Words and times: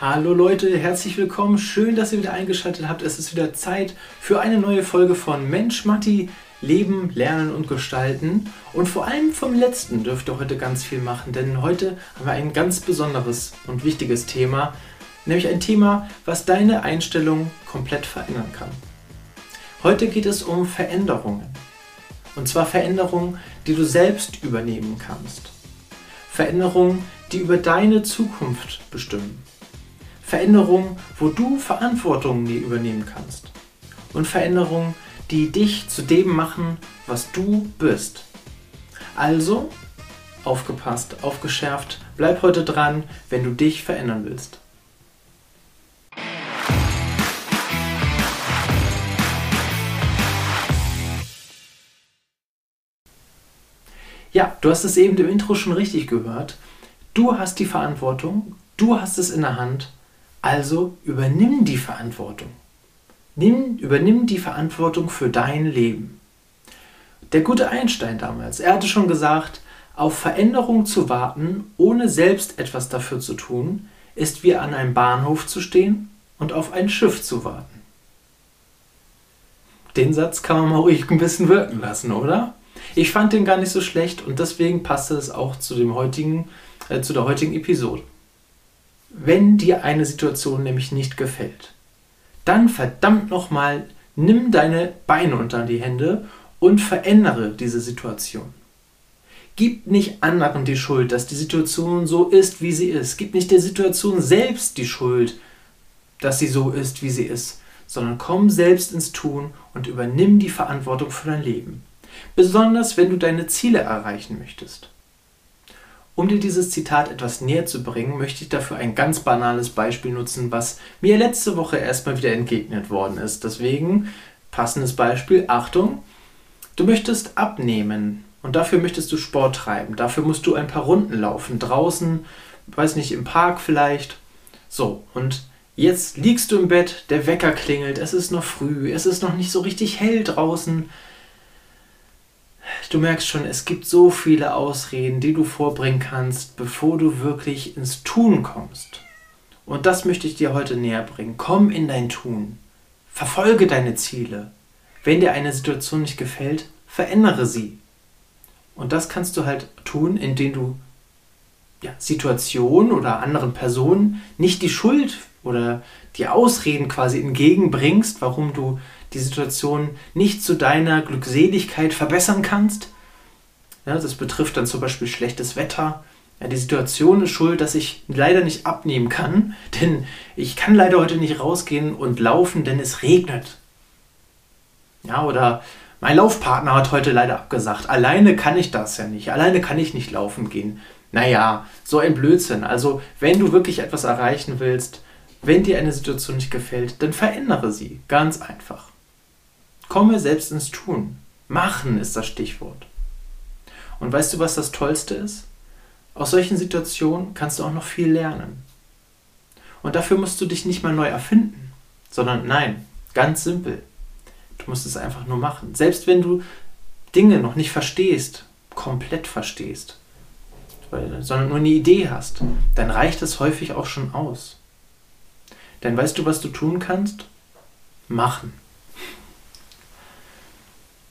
Hallo 0.00 0.32
Leute, 0.32 0.78
herzlich 0.78 1.18
willkommen. 1.18 1.58
Schön, 1.58 1.94
dass 1.94 2.10
ihr 2.10 2.20
wieder 2.20 2.32
eingeschaltet 2.32 2.88
habt. 2.88 3.02
Es 3.02 3.18
ist 3.18 3.32
wieder 3.32 3.52
Zeit 3.52 3.94
für 4.18 4.40
eine 4.40 4.56
neue 4.56 4.82
Folge 4.82 5.14
von 5.14 5.50
Mensch 5.50 5.84
Matti. 5.84 6.30
Leben, 6.62 7.10
Lernen 7.12 7.54
und 7.54 7.68
Gestalten. 7.68 8.50
Und 8.72 8.86
vor 8.86 9.06
allem 9.06 9.34
vom 9.34 9.52
letzten 9.52 10.02
dürft 10.02 10.30
ihr 10.30 10.38
heute 10.38 10.56
ganz 10.56 10.84
viel 10.84 11.00
machen, 11.00 11.34
denn 11.34 11.60
heute 11.60 11.98
haben 12.16 12.24
wir 12.24 12.32
ein 12.32 12.54
ganz 12.54 12.80
besonderes 12.80 13.52
und 13.66 13.84
wichtiges 13.84 14.24
Thema, 14.24 14.72
nämlich 15.26 15.48
ein 15.48 15.60
Thema, 15.60 16.08
was 16.24 16.46
deine 16.46 16.82
Einstellung 16.82 17.50
komplett 17.70 18.06
verändern 18.06 18.50
kann. 18.58 18.70
Heute 19.82 20.08
geht 20.08 20.24
es 20.24 20.42
um 20.42 20.64
Veränderungen. 20.64 21.50
Und 22.36 22.48
zwar 22.48 22.64
Veränderungen, 22.64 23.38
die 23.66 23.74
du 23.74 23.84
selbst 23.84 24.42
übernehmen 24.42 24.96
kannst. 24.98 25.50
Veränderungen, 26.32 27.04
die 27.32 27.38
über 27.40 27.58
deine 27.58 28.02
Zukunft 28.02 28.80
bestimmen. 28.90 29.49
Veränderungen, 30.30 30.96
wo 31.18 31.30
du 31.30 31.58
Verantwortung 31.58 32.46
übernehmen 32.46 33.04
kannst. 33.04 33.50
Und 34.12 34.28
Veränderungen, 34.28 34.94
die 35.28 35.50
dich 35.50 35.88
zu 35.88 36.02
dem 36.02 36.28
machen, 36.28 36.78
was 37.08 37.32
du 37.32 37.68
bist. 37.80 38.22
Also, 39.16 39.70
aufgepasst, 40.44 41.16
aufgeschärft, 41.22 41.98
bleib 42.16 42.42
heute 42.42 42.64
dran, 42.64 43.02
wenn 43.28 43.42
du 43.42 43.50
dich 43.50 43.82
verändern 43.82 44.24
willst. 44.24 44.60
Ja, 54.32 54.56
du 54.60 54.70
hast 54.70 54.84
es 54.84 54.96
eben 54.96 55.16
im 55.16 55.28
Intro 55.28 55.56
schon 55.56 55.72
richtig 55.72 56.06
gehört. 56.06 56.56
Du 57.14 57.36
hast 57.36 57.58
die 57.58 57.66
Verantwortung, 57.66 58.54
du 58.76 59.00
hast 59.00 59.18
es 59.18 59.30
in 59.30 59.40
der 59.40 59.56
Hand, 59.56 59.90
also 60.42 60.96
übernimm 61.04 61.64
die 61.64 61.76
Verantwortung. 61.76 62.48
Nimm, 63.36 63.76
übernimm 63.76 64.26
die 64.26 64.38
Verantwortung 64.38 65.08
für 65.08 65.28
dein 65.28 65.66
Leben. 65.66 66.20
Der 67.32 67.42
gute 67.42 67.68
Einstein 67.70 68.18
damals, 68.18 68.60
er 68.60 68.74
hatte 68.74 68.88
schon 68.88 69.06
gesagt, 69.06 69.60
auf 69.94 70.18
Veränderung 70.18 70.86
zu 70.86 71.08
warten, 71.08 71.72
ohne 71.76 72.08
selbst 72.08 72.58
etwas 72.58 72.88
dafür 72.88 73.20
zu 73.20 73.34
tun, 73.34 73.88
ist 74.14 74.42
wie 74.42 74.56
an 74.56 74.74
einem 74.74 74.94
Bahnhof 74.94 75.46
zu 75.46 75.60
stehen 75.60 76.10
und 76.38 76.52
auf 76.52 76.72
ein 76.72 76.88
Schiff 76.88 77.22
zu 77.22 77.44
warten. 77.44 77.80
Den 79.96 80.14
Satz 80.14 80.42
kann 80.42 80.60
man 80.60 80.70
mal 80.70 80.78
ruhig 80.78 81.10
ein 81.10 81.18
bisschen 81.18 81.48
wirken 81.48 81.80
lassen, 81.80 82.12
oder? 82.12 82.54
Ich 82.94 83.10
fand 83.10 83.32
den 83.32 83.44
gar 83.44 83.56
nicht 83.56 83.70
so 83.70 83.80
schlecht 83.80 84.26
und 84.26 84.38
deswegen 84.38 84.82
passte 84.82 85.14
es 85.14 85.30
auch 85.30 85.56
zu, 85.56 85.74
dem 85.74 85.94
heutigen, 85.94 86.48
äh, 86.88 87.00
zu 87.00 87.12
der 87.12 87.24
heutigen 87.24 87.54
Episode. 87.54 88.02
Wenn 89.10 89.58
dir 89.58 89.82
eine 89.82 90.06
Situation 90.06 90.62
nämlich 90.62 90.92
nicht 90.92 91.16
gefällt, 91.16 91.74
dann 92.44 92.68
verdammt 92.68 93.28
nochmal, 93.28 93.84
nimm 94.14 94.52
deine 94.52 94.92
Beine 95.06 95.36
unter 95.36 95.66
die 95.66 95.80
Hände 95.80 96.28
und 96.60 96.80
verändere 96.80 97.50
diese 97.50 97.80
Situation. 97.80 98.54
Gib 99.56 99.88
nicht 99.88 100.22
anderen 100.22 100.64
die 100.64 100.76
Schuld, 100.76 101.10
dass 101.10 101.26
die 101.26 101.34
Situation 101.34 102.06
so 102.06 102.28
ist, 102.28 102.62
wie 102.62 102.72
sie 102.72 102.88
ist. 102.88 103.16
Gib 103.16 103.34
nicht 103.34 103.50
der 103.50 103.60
Situation 103.60 104.22
selbst 104.22 104.78
die 104.78 104.86
Schuld, 104.86 105.38
dass 106.20 106.38
sie 106.38 106.48
so 106.48 106.70
ist, 106.70 107.02
wie 107.02 107.10
sie 107.10 107.24
ist, 107.24 107.60
sondern 107.86 108.16
komm 108.16 108.48
selbst 108.48 108.92
ins 108.92 109.10
Tun 109.10 109.50
und 109.74 109.88
übernimm 109.88 110.38
die 110.38 110.48
Verantwortung 110.48 111.10
für 111.10 111.30
dein 111.30 111.42
Leben. 111.42 111.82
Besonders 112.36 112.96
wenn 112.96 113.10
du 113.10 113.16
deine 113.16 113.48
Ziele 113.48 113.80
erreichen 113.80 114.38
möchtest. 114.38 114.88
Um 116.20 116.28
dir 116.28 116.38
dieses 116.38 116.68
Zitat 116.68 117.10
etwas 117.10 117.40
näher 117.40 117.64
zu 117.64 117.82
bringen, 117.82 118.18
möchte 118.18 118.44
ich 118.44 118.50
dafür 118.50 118.76
ein 118.76 118.94
ganz 118.94 119.20
banales 119.20 119.70
Beispiel 119.70 120.10
nutzen, 120.10 120.52
was 120.52 120.78
mir 121.00 121.16
letzte 121.16 121.56
Woche 121.56 121.78
erstmal 121.78 122.18
wieder 122.18 122.34
entgegnet 122.34 122.90
worden 122.90 123.16
ist. 123.16 123.42
Deswegen 123.42 124.10
passendes 124.50 124.94
Beispiel, 124.94 125.44
Achtung, 125.48 126.02
du 126.76 126.84
möchtest 126.84 127.38
abnehmen 127.38 128.26
und 128.42 128.54
dafür 128.54 128.80
möchtest 128.80 129.10
du 129.10 129.16
Sport 129.16 129.56
treiben. 129.56 129.96
Dafür 129.96 130.22
musst 130.22 130.46
du 130.46 130.56
ein 130.56 130.66
paar 130.66 130.82
Runden 130.82 131.18
laufen, 131.18 131.58
draußen, 131.58 132.26
weiß 132.66 132.96
nicht, 132.96 133.12
im 133.12 133.24
Park 133.24 133.58
vielleicht. 133.58 134.18
So, 134.68 135.04
und 135.14 135.44
jetzt 135.74 136.18
liegst 136.18 136.52
du 136.52 136.58
im 136.58 136.68
Bett, 136.68 137.06
der 137.08 137.26
Wecker 137.26 137.52
klingelt, 137.52 137.96
es 137.96 138.12
ist 138.12 138.30
noch 138.30 138.44
früh, 138.44 138.92
es 138.92 139.06
ist 139.06 139.22
noch 139.22 139.32
nicht 139.32 139.50
so 139.50 139.60
richtig 139.60 140.00
hell 140.00 140.22
draußen 140.22 140.90
du 142.90 142.98
merkst 142.98 143.26
schon, 143.26 143.46
es 143.46 143.64
gibt 143.64 143.86
so 143.86 144.10
viele 144.10 144.54
Ausreden, 144.54 145.20
die 145.20 145.32
du 145.32 145.44
vorbringen 145.44 146.00
kannst, 146.00 146.56
bevor 146.56 146.98
du 146.98 147.20
wirklich 147.20 147.76
ins 147.76 148.02
Tun 148.02 148.42
kommst. 148.42 149.00
Und 149.64 149.86
das 149.86 150.04
möchte 150.04 150.26
ich 150.26 150.34
dir 150.34 150.52
heute 150.52 150.76
näher 150.76 151.02
bringen. 151.02 151.36
Komm 151.38 151.70
in 151.70 151.88
dein 151.88 152.08
Tun. 152.08 152.58
Verfolge 153.12 153.66
deine 153.66 153.94
Ziele. 153.94 154.50
Wenn 155.04 155.20
dir 155.20 155.32
eine 155.32 155.52
Situation 155.52 156.02
nicht 156.02 156.18
gefällt, 156.18 156.66
verändere 156.86 157.46
sie. 157.46 157.78
Und 158.74 158.92
das 158.92 159.08
kannst 159.08 159.36
du 159.36 159.46
halt 159.46 159.68
tun, 159.84 160.16
indem 160.16 160.52
du 160.52 160.76
ja, 161.82 161.94
Situationen 161.98 162.92
oder 162.92 163.20
anderen 163.20 163.52
Personen 163.52 164.22
nicht 164.36 164.62
die 164.62 164.68
Schuld 164.68 165.18
oder 165.42 165.82
die 166.16 166.26
Ausreden 166.26 166.88
quasi 166.88 167.20
entgegenbringst, 167.20 168.20
warum 168.20 168.52
du 168.52 168.80
die 169.12 169.18
Situation 169.18 169.90
nicht 170.14 170.42
zu 170.42 170.54
deiner 170.54 171.02
Glückseligkeit 171.02 171.92
verbessern 171.92 172.42
kannst. 172.42 172.90
Ja, 173.86 173.94
das 173.94 174.14
betrifft 174.14 174.56
dann 174.56 174.66
zum 174.66 174.80
Beispiel 174.80 175.08
schlechtes 175.08 175.56
Wetter. 175.56 176.04
Ja, 176.40 176.48
die 176.48 176.56
Situation 176.56 177.22
ist 177.22 177.30
schuld, 177.30 177.60
dass 177.60 177.74
ich 177.74 178.02
leider 178.08 178.42
nicht 178.42 178.66
abnehmen 178.66 179.08
kann, 179.08 179.54
denn 179.80 180.06
ich 180.36 180.56
kann 180.56 180.74
leider 180.74 180.98
heute 180.98 181.16
nicht 181.16 181.40
rausgehen 181.40 181.94
und 181.94 182.20
laufen, 182.20 182.64
denn 182.64 182.80
es 182.80 183.02
regnet. 183.02 183.58
Ja, 185.02 185.24
oder 185.24 185.62
mein 186.00 186.16
Laufpartner 186.16 186.74
hat 186.74 186.92
heute 186.92 187.12
leider 187.12 187.34
abgesagt. 187.34 187.90
Alleine 187.90 188.36
kann 188.36 188.56
ich 188.56 188.70
das 188.70 188.96
ja 188.96 189.06
nicht. 189.06 189.32
Alleine 189.32 189.60
kann 189.60 189.78
ich 189.78 189.92
nicht 189.92 190.10
laufen 190.10 190.48
gehen. 190.48 190.80
Naja, 191.12 191.66
so 191.84 191.98
ein 191.98 192.14
Blödsinn. 192.14 192.64
Also, 192.64 193.02
wenn 193.18 193.38
du 193.38 193.52
wirklich 193.52 193.80
etwas 193.80 194.04
erreichen 194.04 194.60
willst, 194.60 195.02
wenn 195.42 195.62
dir 195.62 195.78
eine 195.78 195.92
Situation 195.92 196.36
nicht 196.36 196.50
gefällt, 196.50 197.02
dann 197.02 197.12
verändere 197.12 197.72
sie. 197.72 198.00
Ganz 198.08 198.40
einfach. 198.40 198.89
Komme 199.90 200.20
selbst 200.20 200.52
ins 200.52 200.70
Tun. 200.70 201.18
Machen 201.48 201.98
ist 201.98 202.14
das 202.14 202.24
Stichwort. 202.28 202.86
Und 203.98 204.12
weißt 204.12 204.32
du, 204.32 204.38
was 204.38 204.54
das 204.54 204.70
Tollste 204.70 205.16
ist? 205.16 205.46
Aus 206.14 206.30
solchen 206.30 206.56
Situationen 206.56 207.34
kannst 207.34 207.58
du 207.58 207.64
auch 207.64 207.72
noch 207.72 207.82
viel 207.82 208.12
lernen. 208.12 208.62
Und 209.82 209.96
dafür 209.96 210.16
musst 210.16 210.40
du 210.40 210.46
dich 210.46 210.64
nicht 210.64 210.84
mal 210.84 210.94
neu 210.94 211.08
erfinden, 211.08 211.72
sondern 212.08 212.46
nein, 212.46 212.86
ganz 213.14 213.42
simpel. 213.42 213.82
Du 214.58 214.70
musst 214.70 214.86
es 214.86 214.96
einfach 214.96 215.26
nur 215.26 215.38
machen. 215.38 215.74
Selbst 215.74 216.06
wenn 216.06 216.22
du 216.22 216.44
Dinge 217.16 217.40
noch 217.40 217.56
nicht 217.56 217.72
verstehst, 217.72 218.44
komplett 218.76 219.26
verstehst, 219.26 219.96
sondern 220.92 221.48
nur 221.48 221.58
eine 221.58 221.68
Idee 221.68 222.10
hast, 222.10 222.42
dann 222.76 222.92
reicht 222.92 223.22
es 223.22 223.40
häufig 223.40 223.72
auch 223.72 223.86
schon 223.86 224.14
aus. 224.14 224.56
Denn 225.82 225.96
weißt 225.96 226.16
du, 226.16 226.24
was 226.24 226.40
du 226.40 226.48
tun 226.48 226.78
kannst? 226.78 227.24
Machen. 228.06 228.59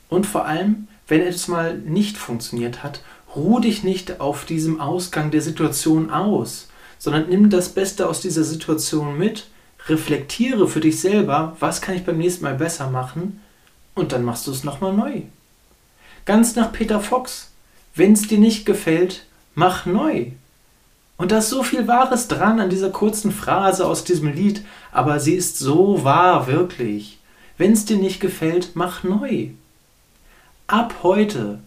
Und 0.09 0.25
vor 0.25 0.45
allem, 0.45 0.87
wenn 1.07 1.21
es 1.21 1.47
mal 1.47 1.77
nicht 1.77 2.17
funktioniert 2.17 2.83
hat, 2.83 3.01
ruh 3.35 3.59
dich 3.59 3.83
nicht 3.83 4.19
auf 4.19 4.45
diesem 4.45 4.81
Ausgang 4.81 5.31
der 5.31 5.41
Situation 5.41 6.09
aus, 6.09 6.67
sondern 6.97 7.29
nimm 7.29 7.49
das 7.49 7.69
Beste 7.69 8.09
aus 8.09 8.21
dieser 8.21 8.43
Situation 8.43 9.17
mit, 9.17 9.47
reflektiere 9.87 10.67
für 10.67 10.81
dich 10.81 10.99
selber, 10.99 11.55
was 11.59 11.81
kann 11.81 11.95
ich 11.95 12.03
beim 12.03 12.17
nächsten 12.17 12.43
Mal 12.43 12.55
besser 12.55 12.89
machen 12.89 13.39
und 13.95 14.11
dann 14.11 14.23
machst 14.23 14.47
du 14.47 14.51
es 14.51 14.63
nochmal 14.63 14.93
neu. 14.93 15.21
Ganz 16.25 16.55
nach 16.55 16.71
Peter 16.71 16.99
Fox. 16.99 17.51
Wenn 17.95 18.13
es 18.13 18.27
dir 18.27 18.37
nicht 18.37 18.65
gefällt, 18.65 19.25
mach 19.55 19.85
neu. 19.85 20.27
Und 21.17 21.31
da 21.31 21.39
ist 21.39 21.49
so 21.49 21.63
viel 21.63 21.87
Wahres 21.87 22.27
dran 22.27 22.59
an 22.59 22.69
dieser 22.69 22.91
kurzen 22.91 23.31
Phrase 23.31 23.85
aus 23.85 24.03
diesem 24.03 24.31
Lied, 24.31 24.63
aber 24.91 25.19
sie 25.19 25.33
ist 25.33 25.57
so 25.57 26.03
wahr, 26.03 26.47
wirklich. 26.47 27.19
Wenn 27.57 27.73
es 27.73 27.85
dir 27.85 27.97
nicht 27.97 28.21
gefällt, 28.21 28.71
mach 28.75 29.03
neu. 29.03 29.49
Ab 30.69 30.97
heute 31.01 31.57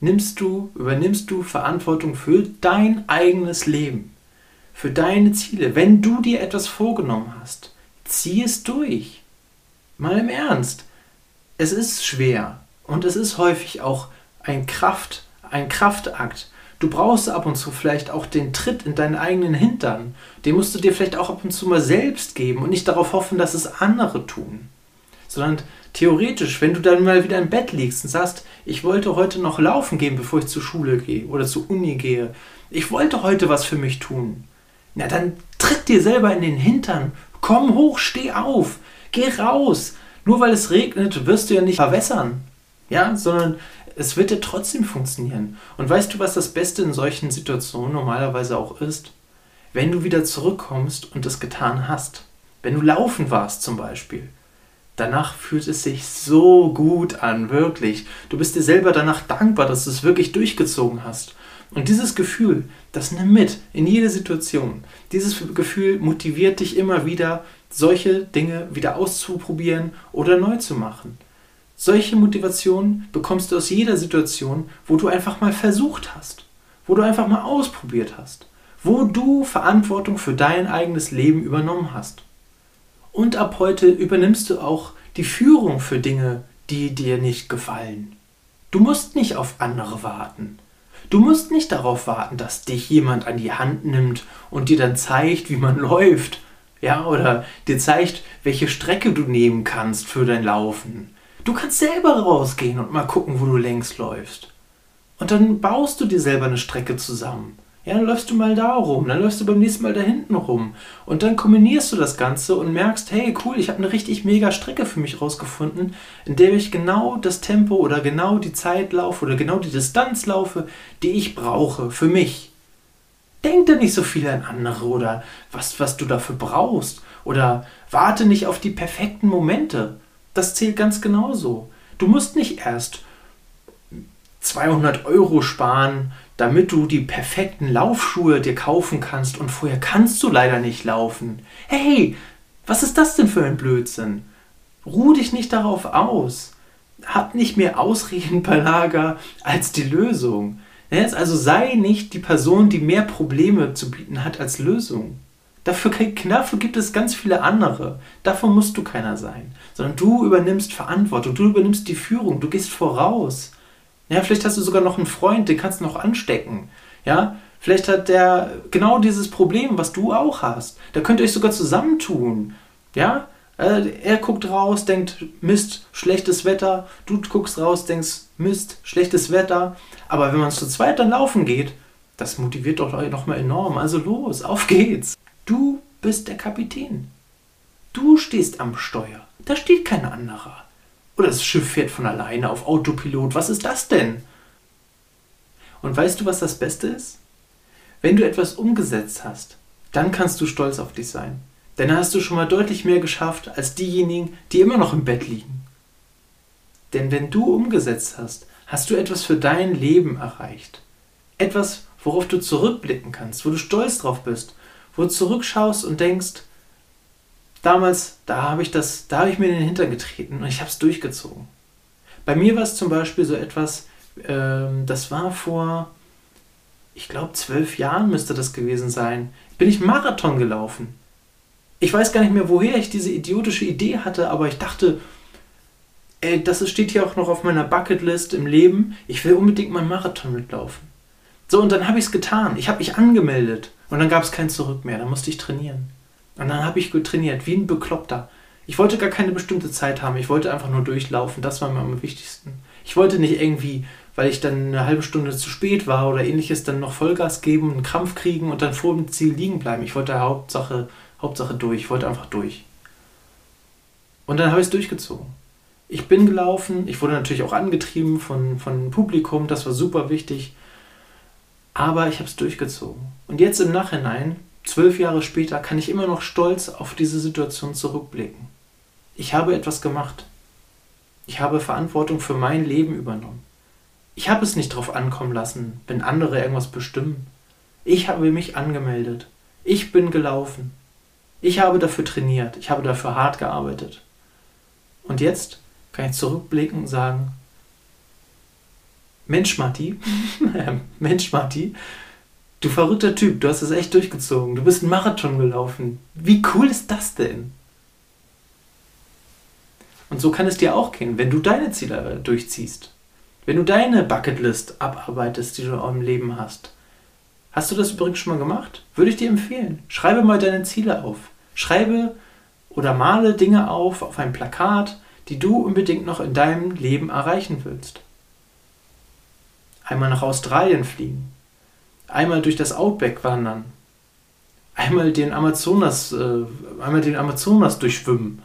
nimmst 0.00 0.40
du, 0.40 0.72
übernimmst 0.74 1.30
du 1.30 1.44
Verantwortung 1.44 2.16
für 2.16 2.42
dein 2.60 3.08
eigenes 3.08 3.66
Leben, 3.66 4.16
für 4.74 4.90
deine 4.90 5.30
Ziele. 5.30 5.76
Wenn 5.76 6.02
du 6.02 6.20
dir 6.20 6.40
etwas 6.40 6.66
vorgenommen 6.66 7.32
hast, 7.40 7.72
zieh 8.04 8.42
es 8.42 8.64
durch. 8.64 9.22
Mal 9.96 10.18
im 10.18 10.28
Ernst. 10.28 10.86
Es 11.56 11.70
ist 11.70 12.04
schwer 12.04 12.58
und 12.82 13.04
es 13.04 13.14
ist 13.14 13.38
häufig 13.38 13.80
auch 13.80 14.08
ein 14.42 14.66
Kraft, 14.66 15.22
ein 15.48 15.68
Kraftakt. 15.68 16.50
Du 16.80 16.90
brauchst 16.90 17.28
ab 17.28 17.46
und 17.46 17.54
zu 17.54 17.70
vielleicht 17.70 18.10
auch 18.10 18.26
den 18.26 18.52
Tritt 18.52 18.82
in 18.86 18.96
deinen 18.96 19.14
eigenen 19.14 19.54
Hintern. 19.54 20.16
Den 20.44 20.56
musst 20.56 20.74
du 20.74 20.80
dir 20.80 20.92
vielleicht 20.92 21.14
auch 21.14 21.30
ab 21.30 21.44
und 21.44 21.52
zu 21.52 21.68
mal 21.68 21.80
selbst 21.80 22.34
geben 22.34 22.64
und 22.64 22.70
nicht 22.70 22.88
darauf 22.88 23.12
hoffen, 23.12 23.38
dass 23.38 23.54
es 23.54 23.80
andere 23.80 24.26
tun. 24.26 24.68
Sondern 25.28 25.58
theoretisch, 25.92 26.60
wenn 26.60 26.74
du 26.74 26.80
dann 26.80 27.04
mal 27.04 27.22
wieder 27.22 27.38
im 27.38 27.50
Bett 27.50 27.72
liegst 27.72 28.04
und 28.04 28.10
sagst, 28.10 28.44
ich 28.64 28.82
wollte 28.82 29.14
heute 29.14 29.40
noch 29.40 29.60
laufen 29.60 29.98
gehen, 29.98 30.16
bevor 30.16 30.40
ich 30.40 30.46
zur 30.46 30.62
Schule 30.62 30.98
gehe 30.98 31.26
oder 31.26 31.46
zur 31.46 31.70
Uni 31.70 31.94
gehe, 31.94 32.34
ich 32.70 32.90
wollte 32.90 33.22
heute 33.22 33.48
was 33.48 33.64
für 33.64 33.76
mich 33.76 33.98
tun, 33.98 34.44
na 34.94 35.06
dann 35.06 35.34
Tritt 35.58 35.88
dir 35.88 36.00
selber 36.00 36.32
in 36.32 36.40
den 36.40 36.56
Hintern. 36.56 37.12
Komm 37.40 37.74
hoch, 37.74 37.98
steh 37.98 38.32
auf. 38.32 38.78
Geh 39.10 39.28
raus. 39.38 39.96
Nur 40.24 40.40
weil 40.40 40.52
es 40.52 40.70
regnet, 40.70 41.26
wirst 41.26 41.50
du 41.50 41.54
ja 41.54 41.60
nicht 41.60 41.76
verwässern. 41.76 42.42
Ja, 42.88 43.16
sondern 43.16 43.56
es 43.96 44.16
wird 44.16 44.30
ja 44.30 44.38
trotzdem 44.40 44.84
funktionieren. 44.84 45.58
Und 45.76 45.88
weißt 45.90 46.14
du, 46.14 46.18
was 46.18 46.34
das 46.34 46.48
Beste 46.48 46.82
in 46.82 46.92
solchen 46.92 47.30
Situationen 47.30 47.92
normalerweise 47.92 48.56
auch 48.56 48.80
ist? 48.80 49.12
Wenn 49.72 49.92
du 49.92 50.04
wieder 50.04 50.24
zurückkommst 50.24 51.14
und 51.14 51.26
es 51.26 51.40
getan 51.40 51.88
hast. 51.88 52.24
Wenn 52.62 52.74
du 52.74 52.80
laufen 52.80 53.30
warst 53.30 53.62
zum 53.62 53.76
Beispiel. 53.76 54.28
Danach 54.98 55.34
fühlt 55.34 55.68
es 55.68 55.84
sich 55.84 56.04
so 56.04 56.74
gut 56.74 57.22
an, 57.22 57.50
wirklich. 57.50 58.06
Du 58.30 58.36
bist 58.36 58.56
dir 58.56 58.62
selber 58.62 58.90
danach 58.90 59.22
dankbar, 59.22 59.68
dass 59.68 59.84
du 59.84 59.90
es 59.90 60.02
wirklich 60.02 60.32
durchgezogen 60.32 61.04
hast. 61.04 61.36
Und 61.70 61.88
dieses 61.88 62.16
Gefühl, 62.16 62.64
das 62.90 63.12
nimm 63.12 63.32
mit 63.32 63.58
in 63.72 63.86
jede 63.86 64.10
Situation. 64.10 64.82
Dieses 65.12 65.54
Gefühl 65.54 66.00
motiviert 66.00 66.58
dich 66.58 66.76
immer 66.76 67.06
wieder, 67.06 67.44
solche 67.70 68.24
Dinge 68.24 68.66
wieder 68.72 68.96
auszuprobieren 68.96 69.92
oder 70.10 70.36
neu 70.36 70.56
zu 70.56 70.74
machen. 70.74 71.16
Solche 71.76 72.16
Motivation 72.16 73.06
bekommst 73.12 73.52
du 73.52 73.56
aus 73.56 73.70
jeder 73.70 73.96
Situation, 73.96 74.68
wo 74.84 74.96
du 74.96 75.06
einfach 75.06 75.40
mal 75.40 75.52
versucht 75.52 76.16
hast, 76.16 76.44
wo 76.88 76.96
du 76.96 77.02
einfach 77.02 77.28
mal 77.28 77.42
ausprobiert 77.42 78.14
hast, 78.18 78.48
wo 78.82 79.04
du 79.04 79.44
Verantwortung 79.44 80.18
für 80.18 80.32
dein 80.34 80.66
eigenes 80.66 81.12
Leben 81.12 81.44
übernommen 81.44 81.94
hast. 81.94 82.22
Und 83.18 83.34
ab 83.34 83.56
heute 83.58 83.88
übernimmst 83.88 84.48
du 84.48 84.60
auch 84.60 84.92
die 85.16 85.24
Führung 85.24 85.80
für 85.80 85.98
Dinge, 85.98 86.44
die 86.70 86.94
dir 86.94 87.18
nicht 87.18 87.48
gefallen. 87.48 88.14
Du 88.70 88.78
musst 88.78 89.16
nicht 89.16 89.34
auf 89.34 89.56
andere 89.58 90.04
warten. 90.04 90.60
Du 91.10 91.18
musst 91.18 91.50
nicht 91.50 91.72
darauf 91.72 92.06
warten, 92.06 92.36
dass 92.36 92.64
dich 92.64 92.88
jemand 92.88 93.26
an 93.26 93.36
die 93.36 93.50
Hand 93.50 93.84
nimmt 93.84 94.24
und 94.52 94.68
dir 94.68 94.78
dann 94.78 94.94
zeigt, 94.94 95.50
wie 95.50 95.56
man 95.56 95.78
läuft. 95.80 96.38
Ja, 96.80 97.06
oder 97.06 97.44
dir 97.66 97.80
zeigt, 97.80 98.22
welche 98.44 98.68
Strecke 98.68 99.10
du 99.10 99.22
nehmen 99.22 99.64
kannst 99.64 100.06
für 100.06 100.24
dein 100.24 100.44
Laufen. 100.44 101.12
Du 101.42 101.54
kannst 101.54 101.80
selber 101.80 102.20
rausgehen 102.20 102.78
und 102.78 102.92
mal 102.92 103.08
gucken, 103.08 103.40
wo 103.40 103.46
du 103.46 103.56
längs 103.56 103.98
läufst. 103.98 104.52
Und 105.18 105.32
dann 105.32 105.60
baust 105.60 106.00
du 106.00 106.04
dir 106.04 106.20
selber 106.20 106.46
eine 106.46 106.56
Strecke 106.56 106.96
zusammen. 106.96 107.58
Ja, 107.88 107.94
dann 107.94 108.04
läufst 108.04 108.28
du 108.28 108.34
mal 108.34 108.54
da 108.54 108.74
rum, 108.74 109.08
dann 109.08 109.22
läufst 109.22 109.40
du 109.40 109.46
beim 109.46 109.60
nächsten 109.60 109.82
Mal 109.82 109.94
da 109.94 110.02
hinten 110.02 110.34
rum. 110.34 110.74
Und 111.06 111.22
dann 111.22 111.36
kombinierst 111.36 111.90
du 111.90 111.96
das 111.96 112.18
Ganze 112.18 112.54
und 112.54 112.70
merkst, 112.70 113.10
hey, 113.12 113.34
cool, 113.42 113.58
ich 113.58 113.70
habe 113.70 113.78
eine 113.78 113.90
richtig 113.94 114.26
mega 114.26 114.52
Strecke 114.52 114.84
für 114.84 115.00
mich 115.00 115.22
rausgefunden, 115.22 115.94
in 116.26 116.36
der 116.36 116.52
ich 116.52 116.70
genau 116.70 117.16
das 117.16 117.40
Tempo 117.40 117.76
oder 117.76 118.00
genau 118.00 118.36
die 118.36 118.52
Zeit 118.52 118.92
laufe 118.92 119.24
oder 119.24 119.36
genau 119.36 119.58
die 119.58 119.70
Distanz 119.70 120.26
laufe, 120.26 120.68
die 121.02 121.12
ich 121.12 121.34
brauche 121.34 121.90
für 121.90 122.08
mich. 122.08 122.52
Denk 123.42 123.64
da 123.64 123.76
nicht 123.76 123.94
so 123.94 124.02
viel 124.02 124.28
an 124.28 124.42
andere 124.42 124.84
oder 124.84 125.22
was, 125.50 125.80
was 125.80 125.96
du 125.96 126.04
dafür 126.04 126.36
brauchst. 126.36 127.00
Oder 127.24 127.64
warte 127.90 128.26
nicht 128.26 128.46
auf 128.46 128.60
die 128.60 128.68
perfekten 128.68 129.28
Momente. 129.28 129.96
Das 130.34 130.54
zählt 130.54 130.76
ganz 130.76 131.00
genauso. 131.00 131.70
Du 131.96 132.06
musst 132.06 132.36
nicht 132.36 132.66
erst 132.66 133.00
200 134.40 135.06
Euro 135.06 135.40
sparen, 135.40 136.12
damit 136.38 136.72
du 136.72 136.86
die 136.86 137.00
perfekten 137.00 137.68
Laufschuhe 137.68 138.40
dir 138.40 138.54
kaufen 138.54 139.00
kannst 139.00 139.38
und 139.38 139.50
vorher 139.50 139.78
kannst 139.78 140.22
du 140.22 140.30
leider 140.30 140.60
nicht 140.60 140.84
laufen. 140.84 141.40
Hey, 141.66 142.16
was 142.66 142.82
ist 142.82 142.96
das 142.96 143.16
denn 143.16 143.28
für 143.28 143.44
ein 143.44 143.56
Blödsinn? 143.56 144.22
Ruh 144.86 145.12
dich 145.12 145.32
nicht 145.32 145.52
darauf 145.52 145.84
aus. 145.84 146.52
Hab 147.04 147.34
nicht 147.34 147.56
mehr 147.56 147.78
Ausreden 147.78 148.42
bei 148.42 148.56
Lager 148.56 149.18
als 149.42 149.72
die 149.72 149.82
Lösung. 149.82 150.60
Also 150.90 151.36
sei 151.36 151.74
nicht 151.74 152.14
die 152.14 152.20
Person, 152.20 152.70
die 152.70 152.78
mehr 152.78 153.02
Probleme 153.02 153.74
zu 153.74 153.90
bieten 153.90 154.24
hat 154.24 154.40
als 154.40 154.60
Lösung. 154.60 155.18
Dafür, 155.64 155.90
dafür 156.28 156.58
gibt 156.58 156.76
es 156.76 156.92
ganz 156.92 157.16
viele 157.16 157.42
andere. 157.42 157.98
Davon 158.22 158.54
musst 158.54 158.76
du 158.76 158.84
keiner 158.84 159.16
sein. 159.16 159.52
Sondern 159.74 159.96
du 159.96 160.24
übernimmst 160.24 160.72
Verantwortung, 160.72 161.34
du 161.34 161.46
übernimmst 161.46 161.88
die 161.88 161.96
Führung, 161.96 162.38
du 162.38 162.48
gehst 162.48 162.70
voraus. 162.70 163.52
Ja, 164.08 164.22
vielleicht 164.22 164.44
hast 164.44 164.56
du 164.56 164.62
sogar 164.62 164.82
noch 164.82 164.96
einen 164.96 165.06
Freund, 165.06 165.48
den 165.48 165.56
kannst 165.56 165.80
du 165.80 165.84
noch 165.84 165.96
anstecken. 165.96 166.70
Ja, 167.04 167.36
vielleicht 167.60 167.88
hat 167.88 168.08
der 168.08 168.52
genau 168.70 168.98
dieses 168.98 169.30
Problem, 169.30 169.78
was 169.78 169.92
du 169.92 170.12
auch 170.12 170.42
hast. 170.42 170.78
Da 170.92 171.00
könnt 171.00 171.20
ihr 171.20 171.24
euch 171.24 171.32
sogar 171.32 171.50
zusammentun. 171.50 172.54
Ja, 172.94 173.28
äh, 173.58 173.90
er 174.02 174.16
guckt 174.18 174.48
raus, 174.48 174.84
denkt, 174.84 175.24
Mist, 175.40 175.86
schlechtes 175.92 176.44
Wetter. 176.44 176.88
Du 177.06 177.20
guckst 177.20 177.58
raus, 177.58 177.84
denkst, 177.84 178.22
Mist, 178.38 178.78
schlechtes 178.82 179.30
Wetter. 179.30 179.76
Aber 180.08 180.32
wenn 180.32 180.40
man 180.40 180.50
zu 180.50 180.66
zweit 180.66 180.98
dann 180.98 181.10
laufen 181.10 181.44
geht, 181.44 181.72
das 182.16 182.38
motiviert 182.38 182.80
doch 182.80 182.92
nochmal 183.10 183.38
enorm. 183.38 183.78
Also 183.78 183.98
los, 183.98 184.42
auf 184.42 184.66
geht's. 184.66 185.16
Du 185.44 185.80
bist 186.00 186.28
der 186.28 186.36
Kapitän. 186.36 187.08
Du 187.92 188.16
stehst 188.16 188.60
am 188.60 188.76
Steuer. 188.76 189.20
Da 189.40 189.56
steht 189.56 189.84
kein 189.84 190.04
anderer. 190.04 190.64
Oder 191.18 191.28
das 191.28 191.44
Schiff 191.44 191.72
fährt 191.72 191.90
von 191.90 192.06
alleine 192.06 192.48
auf 192.48 192.66
Autopilot. 192.66 193.34
Was 193.34 193.50
ist 193.50 193.64
das 193.64 193.88
denn? 193.88 194.22
Und 195.82 195.96
weißt 195.96 196.20
du, 196.20 196.24
was 196.24 196.38
das 196.38 196.58
Beste 196.58 196.86
ist? 196.86 197.18
Wenn 198.00 198.16
du 198.16 198.24
etwas 198.24 198.54
umgesetzt 198.54 199.24
hast, 199.24 199.56
dann 199.90 200.12
kannst 200.12 200.40
du 200.40 200.46
stolz 200.46 200.78
auf 200.78 200.92
dich 200.92 201.10
sein. 201.10 201.40
Denn 201.76 201.88
dann 201.88 201.98
hast 201.98 202.14
du 202.14 202.20
schon 202.20 202.36
mal 202.36 202.46
deutlich 202.46 202.84
mehr 202.84 203.00
geschafft 203.00 203.48
als 203.48 203.74
diejenigen, 203.74 204.38
die 204.52 204.60
immer 204.60 204.78
noch 204.78 204.92
im 204.92 205.04
Bett 205.04 205.26
liegen. 205.26 205.64
Denn 206.92 207.10
wenn 207.10 207.30
du 207.30 207.52
umgesetzt 207.52 208.16
hast, 208.16 208.46
hast 208.68 208.88
du 208.90 208.96
etwas 208.96 209.24
für 209.24 209.36
dein 209.36 209.74
Leben 209.74 210.16
erreicht. 210.16 210.82
Etwas, 211.36 211.84
worauf 212.02 212.28
du 212.28 212.38
zurückblicken 212.38 213.10
kannst, 213.10 213.44
wo 213.44 213.50
du 213.50 213.56
stolz 213.56 213.98
drauf 213.98 214.22
bist, 214.22 214.54
wo 214.94 215.02
du 215.02 215.08
zurückschaust 215.08 215.84
und 215.84 215.98
denkst, 215.98 216.42
damals, 217.62 218.18
da 218.26 218.42
habe 218.42 218.62
ich 218.62 218.70
das, 218.70 219.08
da 219.08 219.20
habe 219.20 219.30
ich 219.30 219.38
mir 219.38 219.46
in 219.46 219.54
den 219.54 219.64
Hintern 219.64 219.90
getreten 219.90 220.38
und 220.38 220.46
ich 220.46 220.60
habe 220.60 220.70
es 220.70 220.78
durchgezogen. 220.78 221.48
Bei 222.24 222.36
mir 222.36 222.54
war 222.56 222.62
es 222.62 222.76
zum 222.76 222.88
Beispiel 222.88 223.24
so 223.24 223.34
etwas, 223.34 223.86
ähm, 224.26 224.86
das 224.86 225.10
war 225.10 225.30
vor, 225.32 225.90
ich 226.94 227.08
glaube, 227.08 227.32
zwölf 227.32 227.78
Jahren 227.78 228.10
müsste 228.10 228.34
das 228.34 228.52
gewesen 228.52 228.90
sein, 228.90 229.30
bin 229.56 229.68
ich 229.68 229.80
Marathon 229.80 230.38
gelaufen. 230.38 230.94
Ich 231.80 231.92
weiß 231.92 232.12
gar 232.12 232.22
nicht 232.22 232.32
mehr, 232.34 232.48
woher 232.48 232.76
ich 232.76 232.90
diese 232.90 233.10
idiotische 233.10 233.64
Idee 233.64 233.98
hatte, 233.98 234.30
aber 234.30 234.48
ich 234.48 234.58
dachte, 234.58 235.00
ey, 236.20 236.42
das 236.42 236.68
steht 236.68 236.90
hier 236.90 237.06
auch 237.06 237.16
noch 237.16 237.28
auf 237.28 237.44
meiner 237.44 237.64
Bucketlist 237.64 238.34
im 238.34 238.46
Leben. 238.46 238.96
Ich 239.06 239.24
will 239.24 239.34
unbedingt 239.34 239.70
mal 239.70 239.80
einen 239.80 239.88
Marathon 239.88 240.32
mitlaufen. 240.32 240.88
So, 241.46 241.62
und 241.62 241.72
dann 241.72 241.88
habe 241.88 241.98
ich 241.98 242.06
es 242.06 242.12
getan. 242.12 242.56
Ich 242.56 242.68
habe 242.68 242.78
mich 242.78 242.96
angemeldet. 242.96 243.70
Und 243.90 244.00
dann 244.00 244.08
gab 244.08 244.22
es 244.22 244.32
kein 244.32 244.50
Zurück 244.50 244.84
mehr. 244.84 244.98
Dann 244.98 245.08
musste 245.08 245.30
ich 245.30 245.38
trainieren. 245.38 245.88
Und 246.38 246.48
dann 246.48 246.64
habe 246.64 246.78
ich 246.78 246.90
trainiert, 246.90 247.46
wie 247.46 247.54
ein 247.54 247.66
Bekloppter. 247.66 248.30
Ich 248.66 248.78
wollte 248.78 248.96
gar 248.96 249.10
keine 249.10 249.32
bestimmte 249.32 249.70
Zeit 249.70 250.02
haben. 250.02 250.16
Ich 250.16 250.28
wollte 250.28 250.52
einfach 250.52 250.70
nur 250.70 250.82
durchlaufen. 250.82 251.42
Das 251.42 251.60
war 251.60 251.70
mir 251.70 251.80
am 251.80 252.02
wichtigsten. 252.02 252.52
Ich 252.84 252.96
wollte 252.96 253.18
nicht 253.18 253.40
irgendwie, 253.40 253.84
weil 254.14 254.30
ich 254.30 254.40
dann 254.40 254.68
eine 254.68 254.86
halbe 254.86 255.02
Stunde 255.02 255.36
zu 255.36 255.50
spät 255.50 255.86
war 255.86 256.08
oder 256.08 256.24
ähnliches, 256.24 256.64
dann 256.64 256.80
noch 256.80 256.92
Vollgas 256.92 257.40
geben, 257.40 257.72
einen 257.72 257.82
Krampf 257.82 258.14
kriegen 258.14 258.50
und 258.50 258.62
dann 258.62 258.72
vor 258.72 258.94
dem 258.94 259.08
Ziel 259.08 259.34
liegen 259.34 259.58
bleiben. 259.58 259.82
Ich 259.82 259.94
wollte 259.94 260.18
Hauptsache, 260.18 260.88
Hauptsache 261.20 261.54
durch. 261.54 261.80
Ich 261.80 261.90
wollte 261.90 262.08
einfach 262.08 262.26
durch. 262.26 262.64
Und 264.26 264.38
dann 264.38 264.50
habe 264.50 264.60
ich 264.60 264.66
es 264.66 264.70
durchgezogen. 264.70 265.26
Ich 265.88 266.06
bin 266.06 266.26
gelaufen. 266.26 266.86
Ich 266.86 267.00
wurde 267.00 267.14
natürlich 267.14 267.42
auch 267.42 267.52
angetrieben 267.52 268.20
von, 268.20 268.58
von 268.58 268.90
Publikum. 268.90 269.48
Das 269.48 269.66
war 269.66 269.72
super 269.72 270.10
wichtig. 270.10 270.52
Aber 271.72 272.08
ich 272.08 272.16
habe 272.16 272.28
es 272.28 272.36
durchgezogen. 272.36 273.00
Und 273.26 273.40
jetzt 273.40 273.60
im 273.60 273.72
Nachhinein 273.72 274.36
Zwölf 274.68 274.98
Jahre 274.98 275.22
später 275.22 275.60
kann 275.60 275.78
ich 275.78 275.88
immer 275.88 276.06
noch 276.06 276.20
stolz 276.20 276.68
auf 276.68 276.94
diese 276.94 277.18
Situation 277.18 277.74
zurückblicken. 277.74 278.48
Ich 279.16 279.32
habe 279.32 279.54
etwas 279.54 279.80
gemacht. 279.80 280.26
Ich 281.26 281.40
habe 281.40 281.58
Verantwortung 281.58 282.20
für 282.20 282.34
mein 282.34 282.66
Leben 282.66 282.94
übernommen. 282.94 283.42
Ich 284.14 284.28
habe 284.28 284.44
es 284.44 284.56
nicht 284.56 284.72
darauf 284.72 284.94
ankommen 284.94 285.32
lassen, 285.32 285.80
wenn 285.86 286.02
andere 286.02 286.38
irgendwas 286.38 286.66
bestimmen. 286.66 287.26
Ich 287.86 288.10
habe 288.10 288.30
mich 288.30 288.58
angemeldet. 288.58 289.26
Ich 289.64 289.90
bin 289.90 290.10
gelaufen. 290.10 290.72
Ich 291.40 291.60
habe 291.60 291.78
dafür 291.78 292.04
trainiert. 292.04 292.58
Ich 292.58 292.68
habe 292.68 292.82
dafür 292.82 293.14
hart 293.14 293.38
gearbeitet. 293.38 294.02
Und 295.02 295.22
jetzt 295.22 295.60
kann 295.92 296.10
ich 296.10 296.12
zurückblicken 296.12 296.80
und 296.80 296.88
sagen, 296.88 297.32
Mensch 299.26 299.56
Matti, 299.56 299.98
Mensch 300.98 301.32
Matti, 301.32 301.74
Du 302.60 302.68
verrückter 302.68 303.14
Typ, 303.14 303.40
du 303.40 303.48
hast 303.48 303.62
es 303.62 303.70
echt 303.70 303.94
durchgezogen. 303.94 304.56
Du 304.56 304.62
bist 304.62 304.82
einen 304.82 304.90
Marathon 304.90 305.38
gelaufen. 305.38 306.00
Wie 306.14 306.42
cool 306.54 306.66
ist 306.68 306.90
das 306.90 307.14
denn? 307.14 307.52
Und 310.10 310.20
so 310.20 310.30
kann 310.30 310.46
es 310.46 310.56
dir 310.56 310.74
auch 310.74 310.90
gehen, 310.90 311.18
wenn 311.18 311.30
du 311.30 311.38
deine 311.38 311.70
Ziele 311.70 312.20
durchziehst. 312.22 312.92
Wenn 313.46 313.56
du 313.56 313.62
deine 313.62 314.02
Bucketlist 314.02 314.80
abarbeitest, 314.80 315.58
die 315.58 315.62
du 315.62 315.74
im 315.74 316.02
Leben 316.02 316.38
hast. 316.38 316.72
Hast 317.52 317.70
du 317.70 317.76
das 317.76 317.92
übrigens 317.92 318.18
schon 318.18 318.34
mal 318.34 318.38
gemacht? 318.38 318.84
Würde 318.94 319.10
ich 319.10 319.16
dir 319.16 319.28
empfehlen. 319.28 319.82
Schreibe 319.88 320.22
mal 320.22 320.38
deine 320.38 320.64
Ziele 320.64 321.04
auf. 321.04 321.16
Schreibe 321.54 322.14
oder 322.70 322.94
male 322.94 323.34
Dinge 323.34 323.70
auf 323.70 324.02
auf 324.02 324.18
ein 324.18 324.32
Plakat, 324.32 324.98
die 325.28 325.38
du 325.38 325.56
unbedingt 325.58 326.06
noch 326.06 326.20
in 326.20 326.34
deinem 326.34 326.72
Leben 326.72 327.10
erreichen 327.10 327.62
willst. 327.64 328.00
Einmal 329.84 330.10
nach 330.10 330.22
Australien 330.22 330.84
fliegen, 330.84 331.32
einmal 332.08 332.42
durch 332.42 332.56
das 332.56 332.72
Outback 332.72 333.22
wandern, 333.22 333.64
einmal 334.74 335.12
den 335.12 335.32
Amazonas, 335.32 336.12
äh, 336.12 336.44
einmal 336.80 337.00
den 337.00 337.16
Amazonas 337.16 337.78
durchschwimmen, 337.78 338.42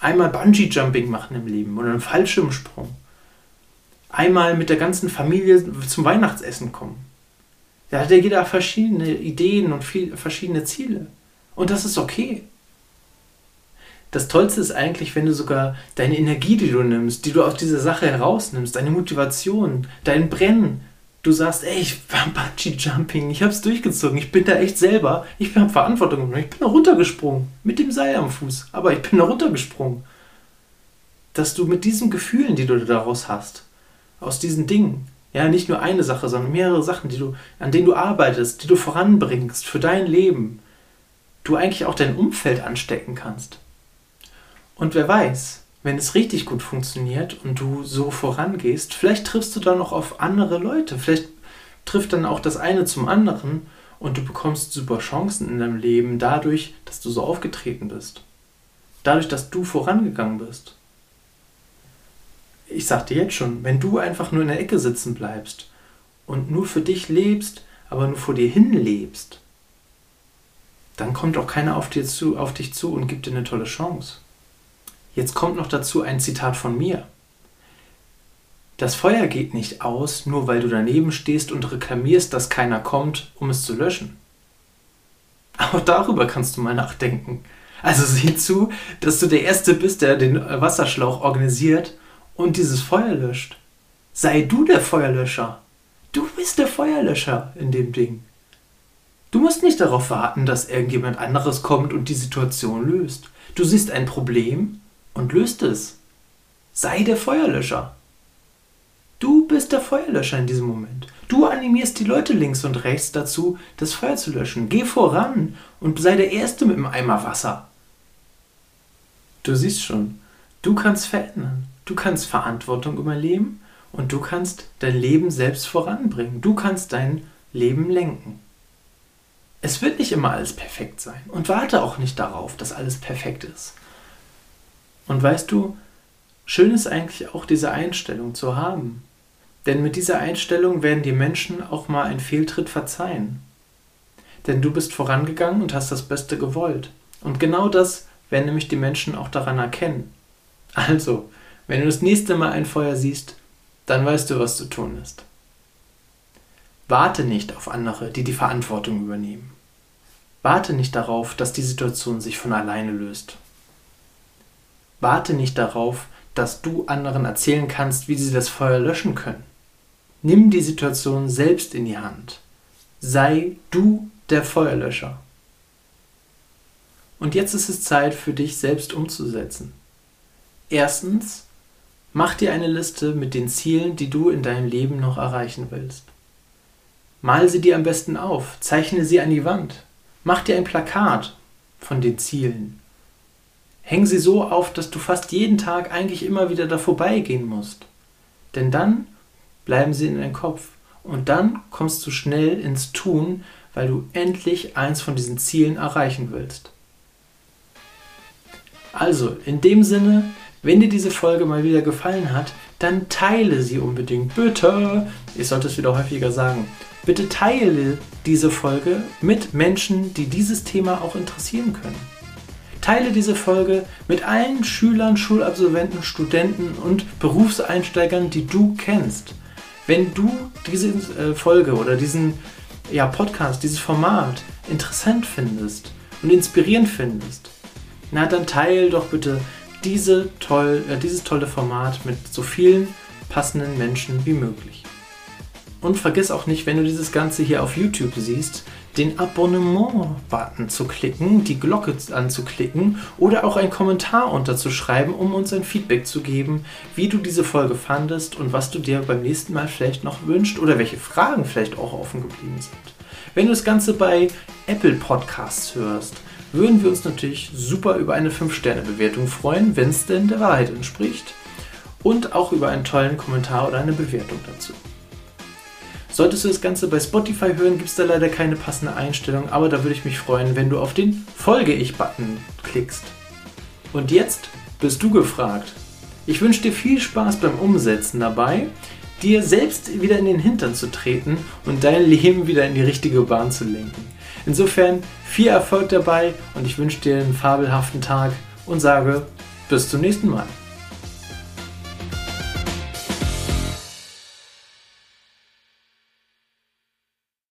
einmal 0.00 0.28
Bungee 0.28 0.68
Jumping 0.68 1.10
machen 1.10 1.36
im 1.36 1.46
Leben 1.46 1.78
oder 1.78 1.90
einen 1.90 2.00
Fallschirmsprung, 2.00 2.94
einmal 4.10 4.56
mit 4.56 4.68
der 4.68 4.76
ganzen 4.76 5.08
Familie 5.08 5.64
zum 5.86 6.04
Weihnachtsessen 6.04 6.72
kommen. 6.72 7.04
Da 7.90 8.00
hat 8.00 8.10
ja 8.10 8.18
jeder 8.18 8.44
verschiedene 8.44 9.10
Ideen 9.16 9.72
und 9.72 9.82
viel, 9.82 10.16
verschiedene 10.16 10.64
Ziele. 10.64 11.06
Und 11.54 11.70
das 11.70 11.84
ist 11.86 11.96
okay. 11.96 12.44
Das 14.10 14.28
Tollste 14.28 14.60
ist 14.60 14.72
eigentlich, 14.72 15.14
wenn 15.14 15.26
du 15.26 15.34
sogar 15.34 15.76
deine 15.94 16.18
Energie, 16.18 16.56
die 16.56 16.70
du 16.70 16.82
nimmst, 16.82 17.24
die 17.24 17.32
du 17.32 17.42
aus 17.42 17.56
dieser 17.56 17.80
Sache 17.80 18.06
herausnimmst, 18.06 18.76
deine 18.76 18.90
Motivation, 18.90 19.86
dein 20.04 20.28
Brennen, 20.28 20.82
du 21.22 21.32
sagst, 21.32 21.64
ey, 21.64 21.78
ich 21.78 21.98
war 22.10 22.26
Bungee 22.26 22.76
Jumping, 22.76 23.30
ich 23.30 23.42
hab's 23.42 23.60
durchgezogen, 23.60 24.18
ich 24.18 24.32
bin 24.32 24.44
da 24.44 24.52
echt 24.54 24.78
selber, 24.78 25.26
ich 25.38 25.54
habe 25.56 25.68
Verantwortung 25.68 26.20
genommen, 26.20 26.44
ich 26.44 26.50
bin 26.50 26.60
da 26.60 26.66
runtergesprungen, 26.66 27.48
mit 27.64 27.78
dem 27.78 27.90
Seil 27.90 28.16
am 28.16 28.30
Fuß, 28.30 28.68
aber 28.72 28.92
ich 28.92 29.02
bin 29.02 29.18
da 29.18 29.24
runtergesprungen. 29.24 30.04
Dass 31.34 31.54
du 31.54 31.66
mit 31.66 31.84
diesen 31.84 32.10
Gefühlen, 32.10 32.56
die 32.56 32.66
du 32.66 32.78
daraus 32.84 33.28
hast, 33.28 33.64
aus 34.20 34.38
diesen 34.38 34.66
Dingen, 34.66 35.06
ja, 35.32 35.48
nicht 35.48 35.68
nur 35.68 35.80
eine 35.80 36.02
Sache, 36.02 36.28
sondern 36.28 36.52
mehrere 36.52 36.82
Sachen, 36.82 37.10
die 37.10 37.18
du, 37.18 37.34
an 37.58 37.70
denen 37.70 37.86
du 37.86 37.94
arbeitest, 37.94 38.62
die 38.62 38.66
du 38.66 38.76
voranbringst 38.76 39.66
für 39.66 39.78
dein 39.78 40.06
Leben, 40.06 40.60
du 41.44 41.56
eigentlich 41.56 41.84
auch 41.84 41.94
dein 41.94 42.16
Umfeld 42.16 42.62
anstecken 42.62 43.14
kannst. 43.14 43.58
Und 44.74 44.94
wer 44.94 45.06
weiß, 45.06 45.62
wenn 45.82 45.96
es 45.96 46.14
richtig 46.14 46.44
gut 46.46 46.62
funktioniert 46.62 47.38
und 47.44 47.60
du 47.60 47.84
so 47.84 48.10
vorangehst, 48.10 48.94
vielleicht 48.94 49.26
triffst 49.26 49.54
du 49.54 49.60
dann 49.60 49.80
auch 49.80 49.92
auf 49.92 50.20
andere 50.20 50.58
Leute. 50.58 50.98
Vielleicht 50.98 51.28
trifft 51.84 52.12
dann 52.12 52.24
auch 52.24 52.40
das 52.40 52.56
eine 52.56 52.84
zum 52.84 53.08
anderen 53.08 53.66
und 54.00 54.18
du 54.18 54.24
bekommst 54.24 54.72
super 54.72 54.98
Chancen 54.98 55.48
in 55.48 55.58
deinem 55.58 55.76
Leben 55.76 56.18
dadurch, 56.18 56.74
dass 56.84 57.00
du 57.00 57.10
so 57.10 57.22
aufgetreten 57.22 57.88
bist. 57.88 58.22
Dadurch, 59.04 59.28
dass 59.28 59.50
du 59.50 59.64
vorangegangen 59.64 60.38
bist. 60.38 60.74
Ich 62.66 62.86
sag 62.86 63.06
dir 63.06 63.16
jetzt 63.16 63.34
schon, 63.34 63.64
wenn 63.64 63.80
du 63.80 63.98
einfach 63.98 64.30
nur 64.32 64.42
in 64.42 64.48
der 64.48 64.60
Ecke 64.60 64.78
sitzen 64.78 65.14
bleibst 65.14 65.70
und 66.26 66.50
nur 66.50 66.66
für 66.66 66.82
dich 66.82 67.08
lebst, 67.08 67.62
aber 67.88 68.06
nur 68.06 68.18
vor 68.18 68.34
dir 68.34 68.48
hin 68.48 68.72
lebst, 68.72 69.40
dann 70.96 71.14
kommt 71.14 71.38
auch 71.38 71.46
keiner 71.46 71.76
auf, 71.76 71.88
dir 71.88 72.04
zu, 72.04 72.36
auf 72.36 72.52
dich 72.52 72.74
zu 72.74 72.92
und 72.92 73.06
gibt 73.06 73.26
dir 73.26 73.30
eine 73.30 73.44
tolle 73.44 73.64
Chance. 73.64 74.16
Jetzt 75.18 75.34
kommt 75.34 75.56
noch 75.56 75.66
dazu 75.66 76.02
ein 76.02 76.20
Zitat 76.20 76.56
von 76.56 76.78
mir. 76.78 77.04
Das 78.76 78.94
Feuer 78.94 79.26
geht 79.26 79.52
nicht 79.52 79.82
aus, 79.82 80.26
nur 80.26 80.46
weil 80.46 80.60
du 80.60 80.68
daneben 80.68 81.10
stehst 81.10 81.50
und 81.50 81.72
reklamierst, 81.72 82.32
dass 82.32 82.50
keiner 82.50 82.78
kommt, 82.78 83.32
um 83.34 83.50
es 83.50 83.62
zu 83.62 83.74
löschen. 83.74 84.16
Auch 85.58 85.80
darüber 85.80 86.28
kannst 86.28 86.56
du 86.56 86.60
mal 86.60 86.76
nachdenken. 86.76 87.44
Also 87.82 88.06
sieh 88.06 88.36
zu, 88.36 88.70
dass 89.00 89.18
du 89.18 89.26
der 89.26 89.42
Erste 89.42 89.74
bist, 89.74 90.02
der 90.02 90.14
den 90.14 90.40
Wasserschlauch 90.40 91.22
organisiert 91.22 91.96
und 92.36 92.56
dieses 92.56 92.80
Feuer 92.80 93.16
löscht. 93.16 93.56
Sei 94.12 94.42
du 94.42 94.64
der 94.64 94.80
Feuerlöscher. 94.80 95.60
Du 96.12 96.28
bist 96.36 96.60
der 96.60 96.68
Feuerlöscher 96.68 97.52
in 97.56 97.72
dem 97.72 97.90
Ding. 97.90 98.22
Du 99.32 99.40
musst 99.40 99.64
nicht 99.64 99.80
darauf 99.80 100.10
warten, 100.10 100.46
dass 100.46 100.68
irgendjemand 100.68 101.18
anderes 101.18 101.64
kommt 101.64 101.92
und 101.92 102.08
die 102.08 102.14
Situation 102.14 102.88
löst. 102.88 103.30
Du 103.56 103.64
siehst 103.64 103.90
ein 103.90 104.06
Problem 104.06 104.80
und 105.18 105.32
löst 105.32 105.62
es. 105.62 105.98
Sei 106.72 107.02
der 107.02 107.16
Feuerlöscher. 107.16 107.96
Du 109.18 109.48
bist 109.48 109.72
der 109.72 109.80
Feuerlöscher 109.80 110.38
in 110.38 110.46
diesem 110.46 110.66
Moment. 110.66 111.08
Du 111.26 111.44
animierst 111.44 111.98
die 111.98 112.04
Leute 112.04 112.32
links 112.32 112.64
und 112.64 112.84
rechts 112.84 113.10
dazu, 113.10 113.58
das 113.76 113.92
Feuer 113.92 114.16
zu 114.16 114.30
löschen. 114.30 114.68
Geh 114.68 114.84
voran 114.84 115.56
und 115.80 116.00
sei 116.00 116.14
der 116.14 116.30
Erste 116.30 116.66
mit 116.66 116.76
dem 116.76 116.86
Eimer 116.86 117.24
Wasser. 117.24 117.66
Du 119.42 119.56
siehst 119.56 119.82
schon, 119.82 120.20
du 120.62 120.76
kannst 120.76 121.06
verändern. 121.06 121.64
Du 121.84 121.96
kannst 121.96 122.26
Verantwortung 122.26 122.96
übernehmen 122.96 123.60
und 123.90 124.12
du 124.12 124.20
kannst 124.20 124.66
dein 124.78 124.96
Leben 124.96 125.30
selbst 125.32 125.66
voranbringen. 125.66 126.40
Du 126.40 126.54
kannst 126.54 126.92
dein 126.92 127.24
Leben 127.52 127.90
lenken. 127.90 128.38
Es 129.62 129.82
wird 129.82 129.98
nicht 129.98 130.12
immer 130.12 130.30
alles 130.30 130.52
perfekt 130.52 131.00
sein 131.00 131.20
und 131.28 131.48
warte 131.48 131.82
auch 131.82 131.98
nicht 131.98 132.20
darauf, 132.20 132.56
dass 132.56 132.72
alles 132.72 132.98
perfekt 132.98 133.42
ist. 133.42 133.74
Und 135.08 135.22
weißt 135.22 135.50
du, 135.50 135.76
schön 136.46 136.72
ist 136.72 136.86
eigentlich 136.86 137.34
auch 137.34 137.46
diese 137.46 137.72
Einstellung 137.72 138.34
zu 138.34 138.56
haben. 138.56 139.02
Denn 139.66 139.82
mit 139.82 139.96
dieser 139.96 140.18
Einstellung 140.18 140.82
werden 140.82 141.02
die 141.02 141.12
Menschen 141.12 141.62
auch 141.62 141.88
mal 141.88 142.04
einen 142.04 142.20
Fehltritt 142.20 142.68
verzeihen. 142.68 143.40
Denn 144.46 144.62
du 144.62 144.70
bist 144.70 144.94
vorangegangen 144.94 145.62
und 145.62 145.74
hast 145.74 145.90
das 145.90 146.02
Beste 146.02 146.38
gewollt. 146.38 146.90
Und 147.20 147.40
genau 147.40 147.68
das 147.68 148.06
werden 148.30 148.46
nämlich 148.46 148.68
die 148.68 148.76
Menschen 148.76 149.14
auch 149.14 149.28
daran 149.28 149.58
erkennen. 149.58 150.12
Also, 150.74 151.28
wenn 151.66 151.80
du 151.80 151.86
das 151.86 152.02
nächste 152.02 152.36
Mal 152.36 152.52
ein 152.52 152.66
Feuer 152.66 152.94
siehst, 152.94 153.36
dann 153.86 154.04
weißt 154.04 154.30
du, 154.30 154.38
was 154.38 154.56
zu 154.56 154.66
tun 154.66 154.98
ist. 155.02 155.24
Warte 156.88 157.24
nicht 157.24 157.56
auf 157.56 157.68
andere, 157.68 158.10
die 158.10 158.24
die 158.24 158.32
Verantwortung 158.32 159.02
übernehmen. 159.02 159.50
Warte 160.42 160.72
nicht 160.72 160.94
darauf, 160.94 161.34
dass 161.34 161.52
die 161.52 161.62
Situation 161.62 162.20
sich 162.20 162.38
von 162.38 162.52
alleine 162.52 162.92
löst. 162.92 163.36
Warte 165.00 165.34
nicht 165.34 165.58
darauf, 165.58 166.06
dass 166.34 166.62
du 166.62 166.86
anderen 166.86 167.24
erzählen 167.24 167.68
kannst, 167.68 168.08
wie 168.08 168.16
sie 168.16 168.32
das 168.32 168.48
Feuer 168.48 168.78
löschen 168.78 169.14
können. 169.14 169.42
Nimm 170.22 170.50
die 170.50 170.60
Situation 170.60 171.28
selbst 171.28 171.74
in 171.74 171.84
die 171.84 171.98
Hand. 171.98 172.40
Sei 173.00 173.56
du 173.70 174.10
der 174.30 174.42
Feuerlöscher. 174.42 175.18
Und 177.20 177.34
jetzt 177.34 177.54
ist 177.54 177.68
es 177.68 177.82
Zeit 177.82 178.14
für 178.14 178.32
dich 178.32 178.56
selbst 178.56 178.92
umzusetzen. 178.92 179.72
Erstens, 180.70 181.44
mach 182.12 182.34
dir 182.34 182.52
eine 182.52 182.68
Liste 182.68 183.12
mit 183.14 183.34
den 183.34 183.48
Zielen, 183.48 183.96
die 183.96 184.10
du 184.10 184.30
in 184.30 184.42
deinem 184.42 184.68
Leben 184.68 185.00
noch 185.00 185.18
erreichen 185.18 185.68
willst. 185.70 186.04
Mal 187.22 187.48
sie 187.48 187.60
dir 187.60 187.74
am 187.74 187.82
besten 187.82 188.16
auf, 188.16 188.58
zeichne 188.60 189.04
sie 189.04 189.20
an 189.20 189.30
die 189.30 189.44
Wand, 189.44 189.82
mach 190.22 190.42
dir 190.42 190.56
ein 190.56 190.64
Plakat 190.64 191.36
von 191.80 192.00
den 192.00 192.18
Zielen 192.18 192.80
Häng 193.90 194.04
sie 194.04 194.18
so 194.18 194.44
auf, 194.44 194.74
dass 194.74 194.90
du 194.90 194.98
fast 194.98 195.32
jeden 195.32 195.56
Tag 195.56 195.94
eigentlich 195.94 196.22
immer 196.22 196.50
wieder 196.50 196.66
da 196.66 196.76
vorbeigehen 196.76 197.46
musst. 197.46 197.86
Denn 198.54 198.70
dann 198.70 199.06
bleiben 199.64 199.94
sie 199.94 200.08
in 200.08 200.18
deinem 200.18 200.34
Kopf. 200.34 200.68
Und 201.02 201.30
dann 201.30 201.60
kommst 201.70 202.06
du 202.06 202.10
schnell 202.10 202.60
ins 202.60 202.92
Tun, 202.92 203.44
weil 203.72 203.88
du 203.88 204.04
endlich 204.12 204.76
eins 204.76 205.00
von 205.00 205.16
diesen 205.16 205.38
Zielen 205.38 205.78
erreichen 205.78 206.28
willst. 206.32 206.70
Also, 208.92 209.38
in 209.46 209.62
dem 209.62 209.82
Sinne, 209.82 210.24
wenn 210.62 210.80
dir 210.80 210.90
diese 210.90 211.10
Folge 211.10 211.46
mal 211.46 211.64
wieder 211.64 211.80
gefallen 211.80 212.34
hat, 212.34 212.52
dann 212.78 213.08
teile 213.08 213.62
sie 213.62 213.78
unbedingt. 213.78 214.34
Bitte, 214.34 215.10
ich 215.34 215.48
sollte 215.48 215.68
es 215.68 215.78
wieder 215.78 215.96
häufiger 215.96 216.30
sagen, 216.30 216.68
bitte 217.06 217.30
teile 217.30 217.96
diese 218.26 218.50
Folge 218.50 219.02
mit 219.22 219.54
Menschen, 219.54 220.12
die 220.12 220.26
dieses 220.26 220.64
Thema 220.64 221.00
auch 221.00 221.16
interessieren 221.16 221.72
können. 221.72 222.17
Teile 222.88 223.12
diese 223.12 223.34
Folge 223.34 223.84
mit 224.08 224.26
allen 224.26 224.64
Schülern, 224.64 225.18
Schulabsolventen, 225.18 226.02
Studenten 226.02 226.72
und 226.72 227.04
Berufseinsteigern, 227.20 228.30
die 228.30 228.46
du 228.46 228.76
kennst. 228.78 229.34
Wenn 229.86 230.14
du 230.14 230.32
diese 230.66 230.88
äh, 230.88 231.34
Folge 231.34 231.74
oder 231.74 231.96
diesen 231.96 232.32
ja, 232.90 233.06
Podcast, 233.06 233.62
dieses 233.62 233.78
Format 233.78 234.40
interessant 234.70 235.26
findest 235.26 235.92
und 236.22 236.32
inspirierend 236.32 236.88
findest, 236.88 237.50
na 238.10 238.24
dann 238.24 238.46
teile 238.46 238.88
doch 238.88 239.08
bitte 239.08 239.38
diese 239.84 240.30
toll, 240.40 240.82
äh, 240.88 240.96
dieses 240.96 241.24
tolle 241.24 241.46
Format 241.46 242.06
mit 242.06 242.16
so 242.32 242.40
vielen 242.40 242.88
passenden 243.28 243.76
Menschen 243.76 244.24
wie 244.24 244.32
möglich. 244.32 244.84
Und 245.82 245.98
vergiss 245.98 246.30
auch 246.30 246.46
nicht, 246.46 246.64
wenn 246.64 246.78
du 246.78 246.84
dieses 246.84 247.12
Ganze 247.12 247.42
hier 247.42 247.62
auf 247.62 247.76
YouTube 247.76 248.14
siehst, 248.16 248.64
den 248.98 249.18
Abonnement-Button 249.18 250.68
zu 250.68 250.86
klicken, 250.86 251.44
die 251.44 251.58
Glocke 251.58 251.94
anzuklicken 252.12 252.98
oder 253.16 253.44
auch 253.44 253.56
einen 253.56 253.70
Kommentar 253.70 254.32
unterzuschreiben, 254.32 255.14
um 255.14 255.34
uns 255.34 255.52
ein 255.52 255.64
Feedback 255.64 256.06
zu 256.06 256.20
geben, 256.20 256.64
wie 256.96 257.08
du 257.08 257.18
diese 257.18 257.44
Folge 257.44 257.76
fandest 257.76 258.36
und 258.36 258.52
was 258.52 258.70
du 258.70 258.80
dir 258.80 259.00
beim 259.06 259.22
nächsten 259.22 259.52
Mal 259.54 259.68
vielleicht 259.68 260.02
noch 260.04 260.26
wünschst 260.26 260.58
oder 260.58 260.78
welche 260.78 260.96
Fragen 260.96 261.44
vielleicht 261.44 261.78
auch 261.78 261.92
offen 261.92 262.22
geblieben 262.22 262.56
sind. 262.58 262.76
Wenn 263.34 263.46
du 263.46 263.52
das 263.52 263.64
Ganze 263.64 263.94
bei 263.94 264.28
Apple 264.66 264.94
Podcasts 264.94 265.74
hörst, 265.74 266.16
würden 266.52 266.82
wir 266.82 266.90
uns 266.90 267.04
natürlich 267.04 267.50
super 267.54 267.96
über 267.96 268.14
eine 268.14 268.30
5-Sterne-Bewertung 268.30 269.28
freuen, 269.28 269.76
wenn 269.76 269.90
es 269.90 270.06
denn 270.06 270.28
der 270.28 270.40
Wahrheit 270.40 270.70
entspricht. 270.70 271.34
Und 272.02 272.32
auch 272.32 272.52
über 272.52 272.68
einen 272.68 272.84
tollen 272.84 273.16
Kommentar 273.16 273.68
oder 273.68 273.78
eine 273.78 273.92
Bewertung 273.92 274.38
dazu. 274.46 274.72
Solltest 276.18 276.42
du 276.42 276.48
das 276.48 276.60
Ganze 276.60 276.88
bei 276.88 276.98
Spotify 276.98 277.54
hören, 277.54 277.78
gibt 277.78 277.90
es 277.90 277.94
da 277.94 278.02
leider 278.02 278.28
keine 278.28 278.56
passende 278.56 278.96
Einstellung, 278.96 279.50
aber 279.50 279.68
da 279.68 279.84
würde 279.84 279.94
ich 279.94 280.04
mich 280.04 280.18
freuen, 280.18 280.56
wenn 280.56 280.68
du 280.68 280.80
auf 280.80 280.92
den 280.92 281.24
Folge 281.36 281.72
ich-Button 281.72 282.38
klickst. 282.64 283.04
Und 283.92 284.10
jetzt 284.10 284.48
bist 284.80 285.00
du 285.00 285.10
gefragt. 285.10 285.72
Ich 286.26 286.40
wünsche 286.40 286.60
dir 286.60 286.72
viel 286.72 287.00
Spaß 287.00 287.36
beim 287.36 287.56
Umsetzen 287.60 288.18
dabei, 288.18 288.66
dir 289.22 289.44
selbst 289.44 290.02
wieder 290.02 290.18
in 290.18 290.24
den 290.24 290.40
Hintern 290.40 290.74
zu 290.74 290.90
treten 290.90 291.38
und 291.66 291.84
dein 291.84 292.04
Leben 292.10 292.48
wieder 292.48 292.66
in 292.66 292.74
die 292.74 292.82
richtige 292.82 293.20
Bahn 293.20 293.52
zu 293.52 293.62
lenken. 293.62 294.04
Insofern 294.44 295.04
viel 295.24 295.46
Erfolg 295.46 295.88
dabei 295.90 296.34
und 296.56 296.66
ich 296.66 296.78
wünsche 296.78 296.98
dir 296.98 297.18
einen 297.18 297.32
fabelhaften 297.32 298.00
Tag 298.00 298.32
und 298.66 298.80
sage 298.80 299.24
bis 299.68 299.88
zum 299.88 300.00
nächsten 300.00 300.30
Mal. 300.30 300.46